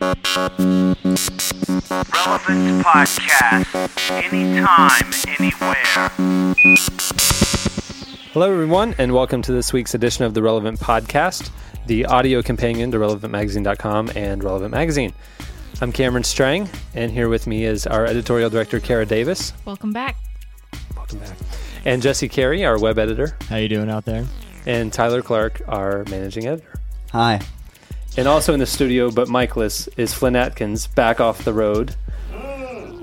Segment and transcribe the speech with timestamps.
[0.00, 1.16] Relevant
[2.84, 4.10] Podcast.
[4.10, 6.10] Anytime, anywhere.
[8.32, 11.50] Hello, everyone, and welcome to this week's edition of the Relevant Podcast,
[11.86, 15.14] the audio companion to RelevantMagazine.com and Relevant Magazine.
[15.80, 19.52] I'm Cameron Strang, and here with me is our editorial director, Kara Davis.
[19.64, 20.16] Welcome back.
[20.94, 21.36] Welcome back.
[21.86, 24.26] And Jesse Carey, our web editor, How you doing out there?
[24.66, 26.74] and Tyler Clark, our managing editor.
[27.12, 27.40] Hi.
[28.16, 31.94] And also in the studio, but Michaeless, is Flynn Atkins, back off the road.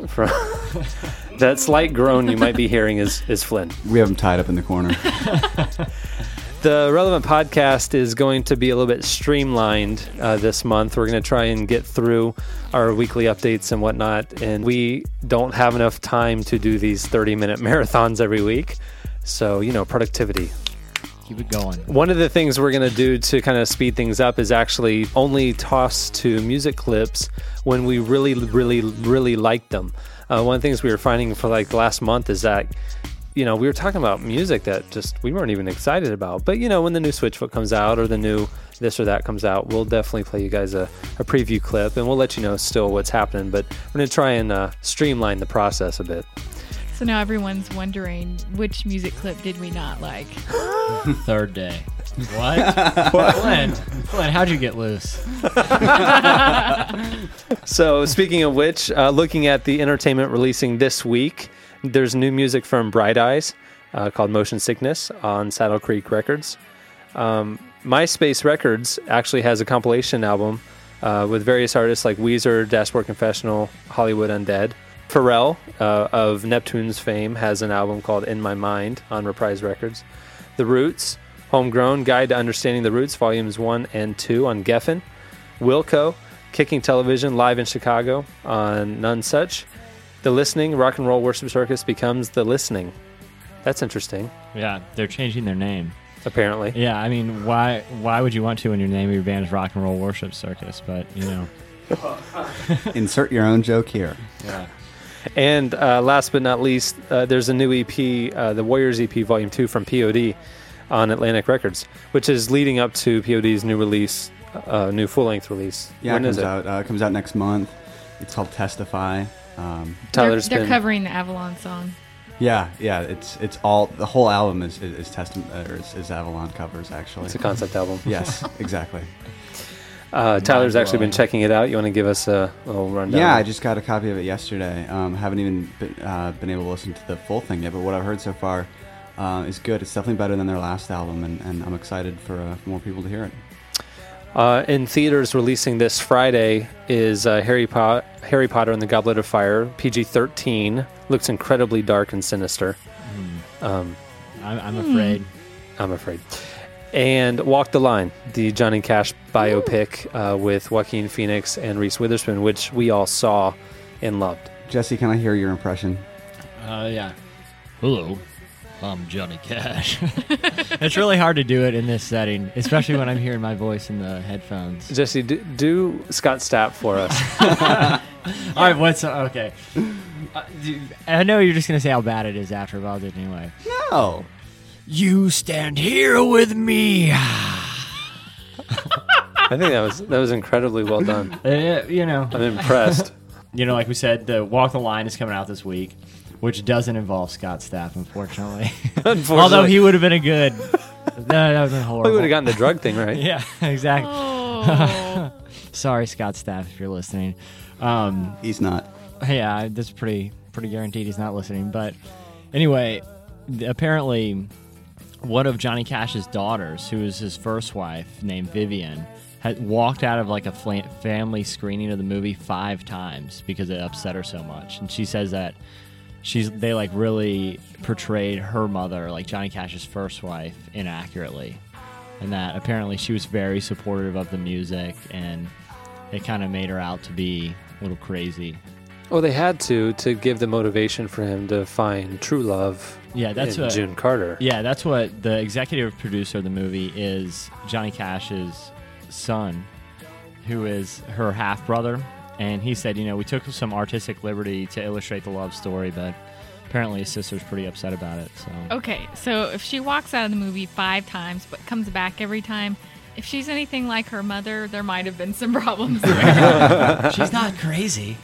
[0.08, 0.28] From
[1.38, 3.72] that slight groan you might be hearing is, is Flynn.
[3.88, 4.96] We have him tied up in the corner.
[6.64, 10.96] The Relevant Podcast is going to be a little bit streamlined uh, this month.
[10.96, 12.36] We're going to try and get through
[12.72, 14.42] our weekly updates and whatnot.
[14.42, 18.78] And we don't have enough time to do these 30 minute marathons every week.
[19.26, 20.52] So, you know, productivity.
[21.26, 21.80] Keep it going.
[21.86, 24.52] One of the things we're going to do to kind of speed things up is
[24.52, 27.30] actually only toss to music clips
[27.64, 29.94] when we really, really, really like them.
[30.30, 32.68] Uh, one of the things we were finding for like last month is that,
[33.36, 36.44] you know, we were talking about music that just we weren't even excited about.
[36.44, 38.48] But, you know, when the new Switchfoot comes out or the new
[38.80, 42.06] this or that comes out, we'll definitely play you guys a, a preview clip and
[42.06, 43.50] we'll let you know still what's happening.
[43.50, 46.26] But we're to try and uh, streamline the process a bit.
[47.04, 50.26] So now everyone's wondering which music clip did we not like?
[51.26, 51.84] Third day.
[52.34, 53.12] What?
[53.42, 53.74] Flynn,
[54.06, 55.22] Flynn, how'd you get loose?
[57.66, 61.50] So, speaking of which, uh, looking at the entertainment releasing this week,
[61.84, 63.54] there's new music from Bright Eyes
[63.94, 66.58] uh, called Motion Sickness on Saddle Creek Records.
[67.16, 70.62] Um, MySpace Records actually has a compilation album
[71.02, 74.72] uh, with various artists like Weezer, Dashboard Confessional, Hollywood Undead.
[75.14, 80.04] Pharrell uh, of Neptune's fame has an album called In My Mind on Reprise Records.
[80.58, 81.20] The Roots,
[81.52, 85.04] Homegrown Guide to Understanding the Roots, Volumes 1 and 2 on Geffen.
[85.60, 86.16] Wilco,
[86.52, 89.66] Kicking Television live in Chicago on Nonesuch.
[90.24, 92.92] The Listening, Rock and Roll Worship Circus becomes The Listening.
[93.64, 95.92] That's interesting, Yeah, they're changing their name.
[96.26, 96.74] apparently.
[96.76, 99.46] Yeah, I mean, why why would you want to when your name of your band
[99.46, 100.82] is Rock and Roll Worship Circus?
[100.86, 101.48] But you know,
[102.96, 104.18] Insert your own joke here.
[104.44, 104.66] yeah.
[105.36, 109.12] And uh, last but not least, uh, there's a new EP, uh, the Warriors EP
[109.12, 110.36] Volume 2 from POD
[110.92, 114.32] on Atlantic Records, which is leading up to POD's new release,
[114.68, 115.92] uh, new full length release.
[116.02, 116.46] Yeah, when it is comes it?
[116.46, 116.68] out.
[116.68, 117.72] Uh, it comes out next month.
[118.20, 119.26] It's called Testify.
[119.58, 120.70] Um, Tyler's they're, they're been.
[120.74, 121.94] covering the Avalon song.
[122.40, 123.02] yeah, yeah.
[123.02, 126.92] It's it's all the whole album is is, is testament or is, is Avalon covers
[126.92, 127.26] actually.
[127.26, 128.00] It's a concept album.
[128.06, 129.02] yes, exactly.
[130.14, 131.70] Uh, Tyler's actually been checking it out.
[131.72, 133.20] You want to give us a little rundown?
[133.20, 134.88] Yeah, I just got a copy of it yesterday.
[134.88, 137.80] Um, haven't even been, uh, been able to listen to the full thing yet, but
[137.80, 138.68] what I've heard so far
[139.18, 139.82] uh, is good.
[139.82, 143.02] It's definitely better than their last album, and, and I'm excited for, uh, more people
[143.02, 143.32] to hear it.
[144.36, 149.18] Uh, in theaters releasing this Friday is uh, Harry, po- Harry Potter and the Goblet
[149.18, 150.86] of Fire, PG 13.
[151.10, 152.76] Looks incredibly dark and sinister,
[153.62, 153.96] um,
[154.44, 155.24] I'm, I'm afraid.
[155.80, 156.20] I'm afraid.
[156.94, 162.44] And Walk the Line, the Johnny Cash biopic uh, with Joaquin Phoenix and Reese Witherspoon,
[162.44, 163.56] which we all saw
[164.04, 164.52] and loved.
[164.70, 165.98] Jesse, can I hear your impression?
[166.64, 167.14] Uh, yeah.
[167.82, 168.20] Hello,
[168.84, 169.98] I'm Johnny Cash.
[170.30, 173.90] it's really hard to do it in this setting, especially when I'm hearing my voice
[173.90, 174.88] in the headphones.
[174.90, 177.12] Jesse, do, do Scott Stapp for us.
[178.56, 179.32] All right, what's up?
[179.32, 179.52] okay?
[180.36, 183.00] Uh, dude, I know you're just gonna say how bad it is after, but I'll
[183.00, 183.52] do it anyway.
[183.92, 184.26] No.
[184.86, 187.12] You stand here with me.
[187.14, 187.58] I
[189.50, 191.40] think that was that was incredibly well done.
[191.46, 193.14] Uh, you know, I'm impressed.
[193.54, 195.92] you know, like we said, the Walk the Line is coming out this week,
[196.40, 198.72] which doesn't involve Scott Stapp, unfortunately.
[198.98, 200.54] Unfortunately, Although he would have been a good.
[200.54, 200.64] No,
[201.18, 202.10] that would have been horrible.
[202.12, 203.16] we would have gotten the drug thing right.
[203.18, 204.12] Yeah, exactly.
[204.14, 205.32] Oh,
[205.74, 207.36] Sorry, Scott Stapp, if you're listening.
[207.82, 208.88] Um, He's not.
[209.28, 211.72] yeah, that's pretty pretty guaranteed he's not listening.
[211.72, 211.94] But
[212.54, 213.02] anyway,
[213.66, 214.48] apparently,
[215.24, 219.06] one of Johnny Cash's daughters, who was his first wife, named Vivian,
[219.40, 223.80] had walked out of like a family screening of the movie five times because it
[223.80, 224.80] upset her so much.
[224.80, 225.54] And she says that
[226.22, 231.58] she's they like really portrayed her mother, like Johnny Cash's first wife, inaccurately.
[232.22, 235.48] And that apparently she was very supportive of the music and
[236.14, 238.58] it kind of made her out to be a little crazy.
[239.10, 242.98] Well, they had to to give the motivation for him to find true love.
[243.14, 244.38] Yeah, that's what June Carter.
[244.40, 248.72] Yeah, that's what the executive producer of the movie is Johnny Cash's
[249.10, 249.66] son,
[250.48, 252.04] who is her half brother.
[252.40, 255.92] And he said, you know, we took some artistic liberty to illustrate the love story,
[255.92, 256.16] but
[256.66, 258.32] apparently his sister's pretty upset about it.
[258.36, 259.08] So okay.
[259.14, 262.76] So if she walks out of the movie five times but comes back every time,
[263.16, 267.12] If she's anything like her mother, there might have been some problems there.
[267.12, 268.18] She's not crazy.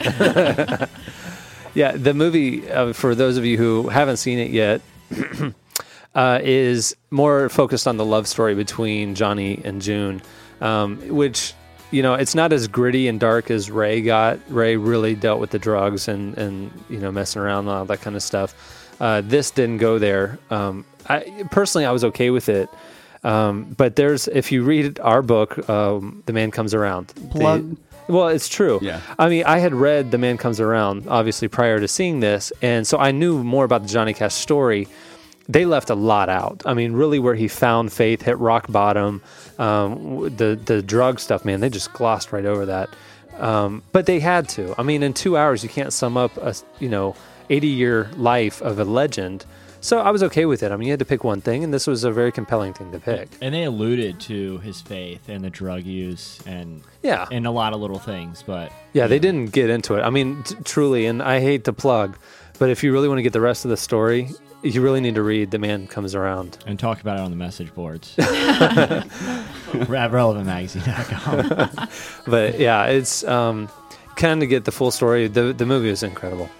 [1.74, 4.80] Yeah, the movie, uh, for those of you who haven't seen it yet,
[6.14, 10.22] uh, is more focused on the love story between Johnny and June,
[10.60, 11.54] um, which,
[11.90, 14.40] you know, it's not as gritty and dark as Ray got.
[14.48, 18.00] Ray really dealt with the drugs and, and you know, messing around and all that
[18.00, 18.96] kind of stuff.
[19.00, 20.38] Uh, this didn't go there.
[20.50, 22.68] Um, I, personally, I was okay with it.
[23.22, 27.12] Um, but there's, if you read our book, um, The Man Comes Around.
[27.30, 27.76] Plug.
[28.10, 28.78] Well, it's true.
[28.82, 29.00] Yeah.
[29.18, 32.52] I mean, I had read The Man Comes Around, obviously, prior to seeing this.
[32.62, 34.88] And so I knew more about the Johnny Cash story.
[35.48, 36.62] They left a lot out.
[36.64, 39.22] I mean, really, where he found faith, hit rock bottom,
[39.58, 42.90] um, the, the drug stuff, man, they just glossed right over that.
[43.38, 44.74] Um, but they had to.
[44.78, 47.16] I mean, in two hours, you can't sum up a, you know,
[47.48, 49.44] 80 year life of a legend.
[49.82, 50.72] So I was okay with it.
[50.72, 52.92] I mean, you had to pick one thing, and this was a very compelling thing
[52.92, 53.28] to pick.
[53.40, 57.26] And they alluded to his faith and the drug use and Yeah.
[57.32, 60.02] and a lot of little things, but Yeah, they didn't get into it.
[60.02, 62.18] I mean, t- truly, and I hate to plug,
[62.58, 64.28] but if you really want to get the rest of the story,
[64.62, 66.58] you really need to read The Man Comes Around.
[66.66, 69.06] and talk about it on the message boards at
[69.88, 71.88] relevantmagazine.com.
[72.26, 73.68] But yeah, it's um,
[74.16, 75.26] kind of get the full story.
[75.28, 76.50] The the movie is incredible.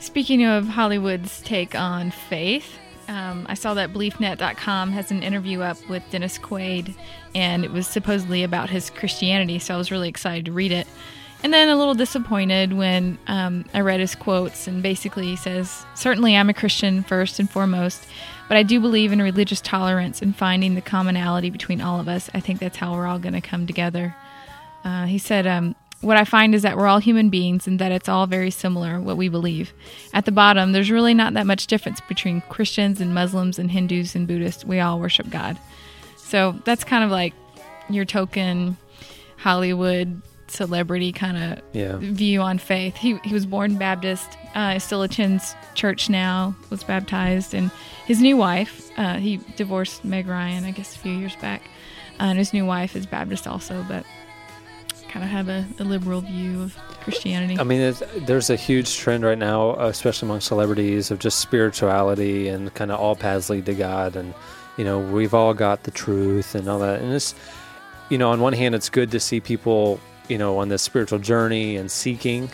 [0.00, 5.76] Speaking of Hollywood's take on faith, um, I saw that BeliefNet.com has an interview up
[5.90, 6.94] with Dennis Quaid,
[7.34, 10.86] and it was supposedly about his Christianity, so I was really excited to read it.
[11.42, 15.84] And then a little disappointed when um, I read his quotes, and basically he says,
[15.94, 18.06] Certainly I'm a Christian first and foremost,
[18.48, 22.30] but I do believe in religious tolerance and finding the commonality between all of us.
[22.32, 24.16] I think that's how we're all going to come together.
[24.82, 27.92] Uh, he said, um, What I find is that we're all human beings and that
[27.92, 29.74] it's all very similar, what we believe.
[30.14, 34.14] At the bottom, there's really not that much difference between Christians and Muslims and Hindus
[34.14, 34.64] and Buddhists.
[34.64, 35.58] We all worship God.
[36.16, 37.34] So that's kind of like
[37.90, 38.78] your token
[39.36, 41.96] Hollywood celebrity kind of Yeah.
[41.98, 42.96] view on faith.
[42.96, 47.70] He, he was born Baptist, uh, still attends church now, was baptized, and
[48.06, 51.62] his new wife, uh, he divorced Meg Ryan, I guess, a few years back.
[52.18, 54.04] Uh, and his new wife is Baptist also, but
[55.10, 57.58] kind of have a, a liberal view of Christianity.
[57.58, 62.72] I mean, there's a huge trend right now, especially among celebrities, of just spirituality and
[62.74, 64.14] kind of all paths lead to God.
[64.14, 64.32] And,
[64.76, 67.00] you know, we've all got the truth and all that.
[67.00, 67.34] And it's,
[68.08, 71.18] you know, on one hand, it's good to see people, you know, on this spiritual
[71.18, 72.48] journey and seeking.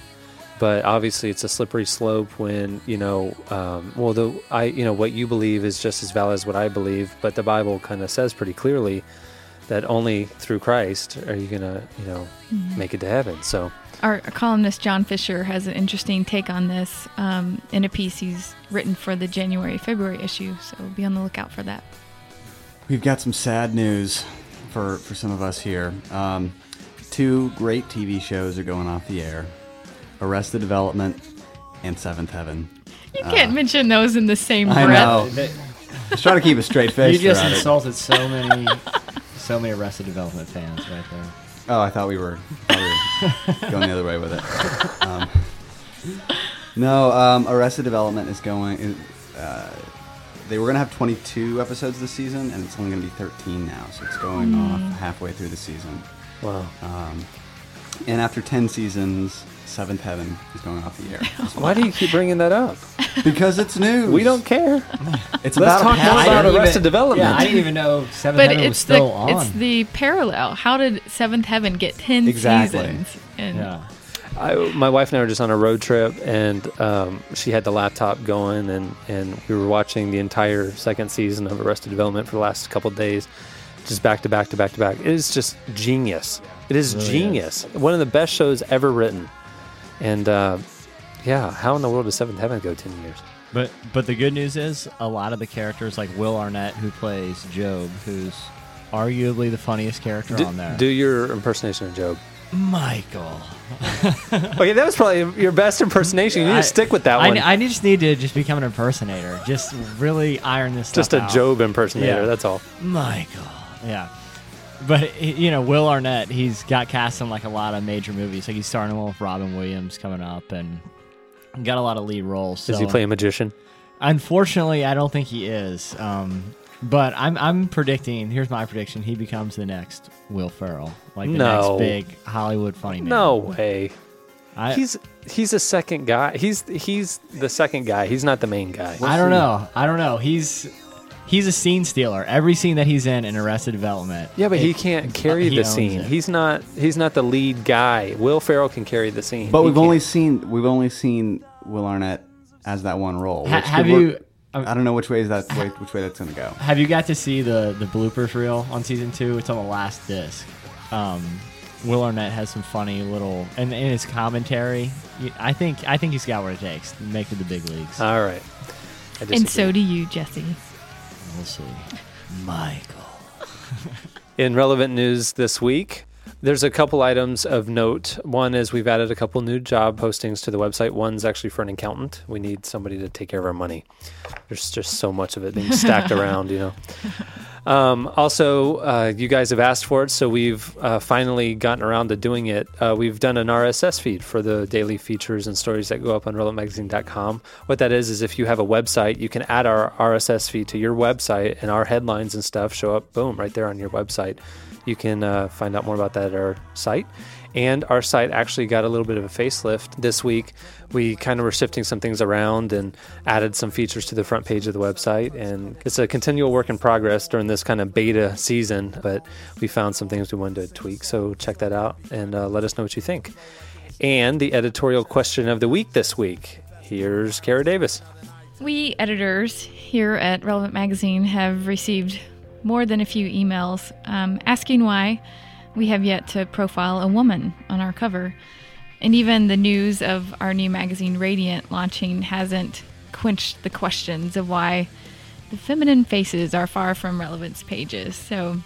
[0.58, 4.94] But obviously, it's a slippery slope when you know, um, well, the I, you know,
[4.94, 7.14] what you believe is just as valid as what I believe.
[7.20, 9.05] But the Bible kind of says pretty clearly
[9.69, 12.27] that only through Christ are you gonna, you know,
[12.77, 13.43] make it to heaven.
[13.43, 13.73] So,
[14.03, 18.55] Our columnist John Fisher has an interesting take on this um, in a piece he's
[18.71, 21.83] written for the January February issue, so be on the lookout for that.
[22.89, 24.25] We've got some sad news
[24.71, 25.93] for, for some of us here.
[26.13, 26.53] Um,
[27.11, 29.47] two great TV shows are going off the air
[30.21, 31.19] Arrested Development
[31.83, 32.69] and Seventh Heaven.
[33.15, 34.79] You can't mention those in the same breath.
[34.79, 35.37] I breath.
[35.37, 35.49] know.
[36.11, 37.15] Just try to keep a straight face.
[37.21, 37.57] you just throughout it.
[37.57, 38.67] insulted so many,
[39.46, 41.25] so many Arrested Development fans right there.
[41.69, 45.06] Oh, I thought we were, thought we were going the other way with it.
[45.06, 45.28] Um,
[46.75, 48.96] no, um, Arrested Development is going.
[49.38, 49.72] Uh,
[50.48, 53.14] they were going to have 22 episodes this season, and it's only going to be
[53.14, 53.87] 13 now.
[53.93, 56.02] So it's going off halfway through the season.
[56.43, 56.66] wow.
[56.82, 57.25] Um,
[58.08, 61.20] and after 10 seasons, Seventh Heaven is going off the air.
[61.61, 62.77] Why do you keep bringing that up?
[63.25, 64.11] because it's news.
[64.11, 64.77] We don't care.
[65.44, 67.20] It's Let's about talk more about didn't Arrested even- Development.
[67.31, 69.31] Yeah, I didn't even know Seventh But Heaven was still the on.
[69.46, 70.55] it's the parallel.
[70.55, 72.81] How did Seventh Heaven get ten Exactly.
[72.81, 73.17] seasons?
[73.39, 73.89] And yeah.
[74.39, 77.65] I, my wife and I were just on a road trip, and um, she had
[77.65, 82.27] the laptop going, and, and we were watching the entire second season of Arrested Development
[82.29, 83.27] for the last couple of days,
[83.87, 85.01] just back to back to back to back.
[85.01, 86.43] It is just genius.
[86.69, 87.65] It is really genius.
[87.73, 89.27] One of the best shows ever written.
[90.00, 90.58] And uh,
[91.24, 93.17] yeah, how in the world does Seventh Heaven go 10 years?
[93.53, 96.91] But but the good news is a lot of the characters like Will Arnett who
[96.91, 98.34] plays Gob, who's
[98.93, 100.76] arguably the funniest character Do, on there.
[100.76, 102.19] do your impersonation of Gob.
[102.53, 103.41] Michael.
[104.32, 106.43] Okay, that was probably your best impersonation.
[106.43, 107.38] You need I- to stick with that one.
[107.38, 109.41] I just need to just become an impersonator.
[109.46, 111.34] Just really iron this stuff just a out.
[111.34, 112.26] Gob impersonator, Yeah.
[112.26, 112.60] that's all.
[112.81, 113.43] Michael.
[113.84, 114.08] Yeah.
[114.87, 118.47] But you know, Will Arnett, he's got cast in like a lot of major movies.
[118.49, 120.81] Like he's starting with Robin Williams coming up, and
[121.63, 122.67] got a lot of lead roles.
[122.67, 123.53] Does he play a magician?
[124.01, 125.99] Unfortunately, I don't think he is.
[125.99, 128.31] Um, but I'm I'm predicting.
[128.31, 131.79] Here's my prediction: he becomes the next Will Ferrell, like the No.
[131.79, 133.09] next big Hollywood funny man.
[133.09, 133.91] No way.
[134.59, 134.97] I, He's
[135.31, 136.37] he's a second guy.
[136.37, 138.06] He's he's the second guy.
[138.06, 138.99] He's not the main guy.
[139.03, 139.69] I don't know.
[139.75, 140.17] I don't know.
[140.17, 140.71] He's
[141.27, 142.25] he's a scene stealer.
[142.25, 144.31] Every scene that he's in in Arrested Development.
[144.37, 146.01] Yeah, but he can't carry he the scene.
[146.01, 146.06] it.
[146.06, 146.63] He's not.
[146.79, 148.15] He's not the lead guy.
[148.19, 149.51] Will Ferrell can carry the scene.
[149.51, 150.03] But He we've only can't.
[150.09, 152.25] seen we've only seen Will Arnett
[152.65, 153.47] as that one role.
[153.49, 154.19] Ha- have could work- you-
[154.55, 156.49] uh, I don't know which way is that way, which way that's gonna go.
[156.59, 159.37] Have you got to see the the bloopers reel on season two?
[159.39, 160.47] It's on the last disc.
[160.93, 161.23] Um,
[161.85, 164.91] Will Arnett has some funny little and in his commentary.
[165.21, 167.45] y- I think I think he's got what it takes to make it to the
[167.45, 168.01] big leagues.
[168.01, 168.43] All right.
[169.31, 170.45] And so do you, Jesse.
[171.36, 171.62] We'll see.
[172.44, 173.05] Michael.
[174.38, 176.05] In relevant news this week,
[176.46, 178.20] there's a couple items of note.
[178.22, 180.93] One is we've added a couple new job postings to the website.
[180.93, 182.22] One's actually for an accountant.
[182.29, 183.82] We need somebody to take care of our money.
[184.48, 186.72] There's just so much of it being stacked around, you know.
[187.67, 192.10] Um, also, uh, you guys have asked for it, so we've uh, finally gotten around
[192.10, 192.69] to doing it.
[192.81, 196.29] Uh, we've done an RSS feed for the daily features and stories that go up
[196.29, 197.43] on relevantmagazine.com.
[197.67, 200.69] What that is, is if you have a website, you can add our RSS feed
[200.69, 203.91] to your website, and our headlines and stuff show up, boom, right there on your
[203.91, 204.38] website.
[204.86, 207.06] You can uh, find out more about that at our site.
[207.55, 210.52] And our site actually got a little bit of a facelift this week.
[210.93, 214.44] We kind of were shifting some things around and added some features to the front
[214.44, 215.34] page of the website.
[215.34, 219.26] And it's a continual work in progress during this kind of beta season, but
[219.60, 221.02] we found some things we wanted to tweak.
[221.02, 223.32] So check that out and uh, let us know what you think.
[224.00, 226.60] And the editorial question of the week this week.
[226.82, 228.02] Here's Kara Davis.
[228.60, 232.20] We editors here at Relevant Magazine have received
[232.67, 235.20] more than a few emails um, asking why
[235.77, 238.35] we have yet to profile a woman on our cover.
[239.01, 242.82] And even the news of our new magazine, Radiant, launching hasn't
[243.13, 244.89] quenched the questions of why
[245.51, 248.17] the feminine faces are far from relevance pages.
[248.17, 248.56] So,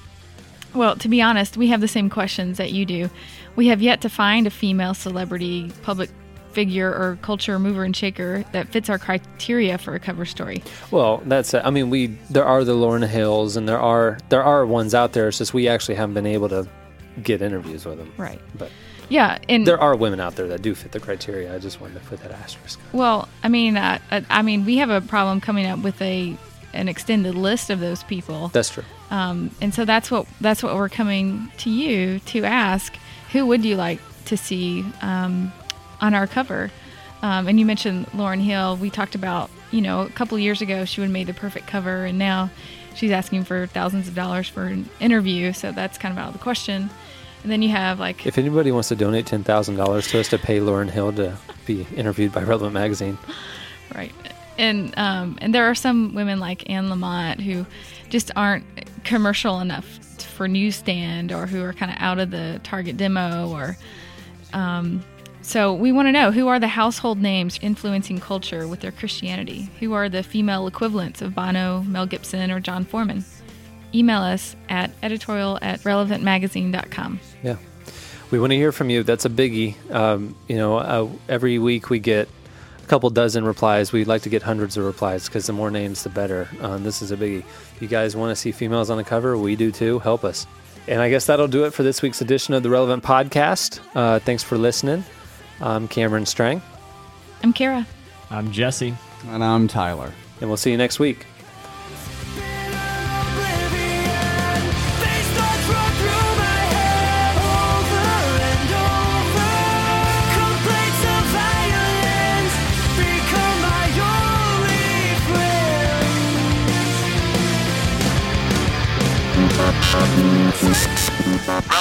[0.74, 3.10] well, to be honest, we have the same questions that you do.
[3.54, 6.08] We have yet to find a female celebrity, public
[6.50, 10.62] figure, or culture mover and shaker that fits our criteria for a cover story.
[10.90, 11.62] Well, that's it.
[11.64, 15.12] I mean we there are the Lauryn Hills and there are there are ones out
[15.12, 15.28] there.
[15.28, 16.68] It's just we actually haven't been able to
[17.22, 18.12] get interviews with them.
[18.16, 18.40] Right.
[18.56, 18.70] But
[19.08, 21.54] Yeah, and there are women out there that do fit the criteria.
[21.54, 22.78] I just wanted to put that asterisk.
[22.92, 26.36] well, I mean, uh, uh, I mean, we have a problem coming up with a
[26.72, 28.48] an extended list of those people.
[28.48, 28.84] That's true.
[29.10, 32.96] Um, and so that's what that's what we're coming to you to ask.
[33.32, 35.52] Who would you like to see um,
[36.00, 36.70] on our cover?
[37.22, 38.76] Um, and you mentioned Lauryn Hill.
[38.76, 41.34] We talked about you know a couple of years ago she would have made the
[41.34, 42.50] perfect cover, and now
[42.94, 45.52] she's asking for thousands of dollars for an interview.
[45.52, 46.90] So that's kind of out of the question.
[47.42, 50.28] And then you have like If anybody wants to donate ten thousand dollars to us
[50.28, 53.18] to pay Lauryn Hill to be interviewed by Relevant Magazine,
[53.94, 54.12] Right.
[54.58, 57.66] And um, and there are some women like Anne Lamott who
[58.08, 58.64] just aren't
[59.04, 59.86] commercial enough
[60.36, 63.76] for newsstand or who are kind of out of the target demo or
[64.52, 65.02] um,
[65.42, 69.70] so we want to know who are the household names influencing culture with their Christianity?
[69.80, 73.24] Who are the female equivalents of Bono, Mel Gibson, or Jon Foreman?
[73.94, 77.20] Email us at editorial at relevantmagazine.com.
[77.42, 77.56] yeah,
[78.30, 79.02] we want to hear from you.
[79.02, 79.74] That's a biggie.
[79.92, 82.28] Um, you know, uh, every week we get
[82.82, 83.92] a couple dozen replies.
[83.92, 86.48] We'd like to get hundreds of replies because the more names, the better.
[86.60, 87.40] Um, this is a biggie.
[87.40, 89.98] If you guys want to see females on the cover, we do too.
[90.00, 90.46] Help us.
[90.86, 93.80] And I guess that'll do it for this week's edition of the Relevant Podcast.
[93.94, 95.04] Uh, thanks for listening.
[95.60, 96.62] I'm Cameron Strang,
[97.42, 97.86] I'm Kara.
[98.30, 98.94] I'm Jesse.
[99.28, 100.12] And I'm Tyler.
[100.40, 101.26] and we'll see you next week.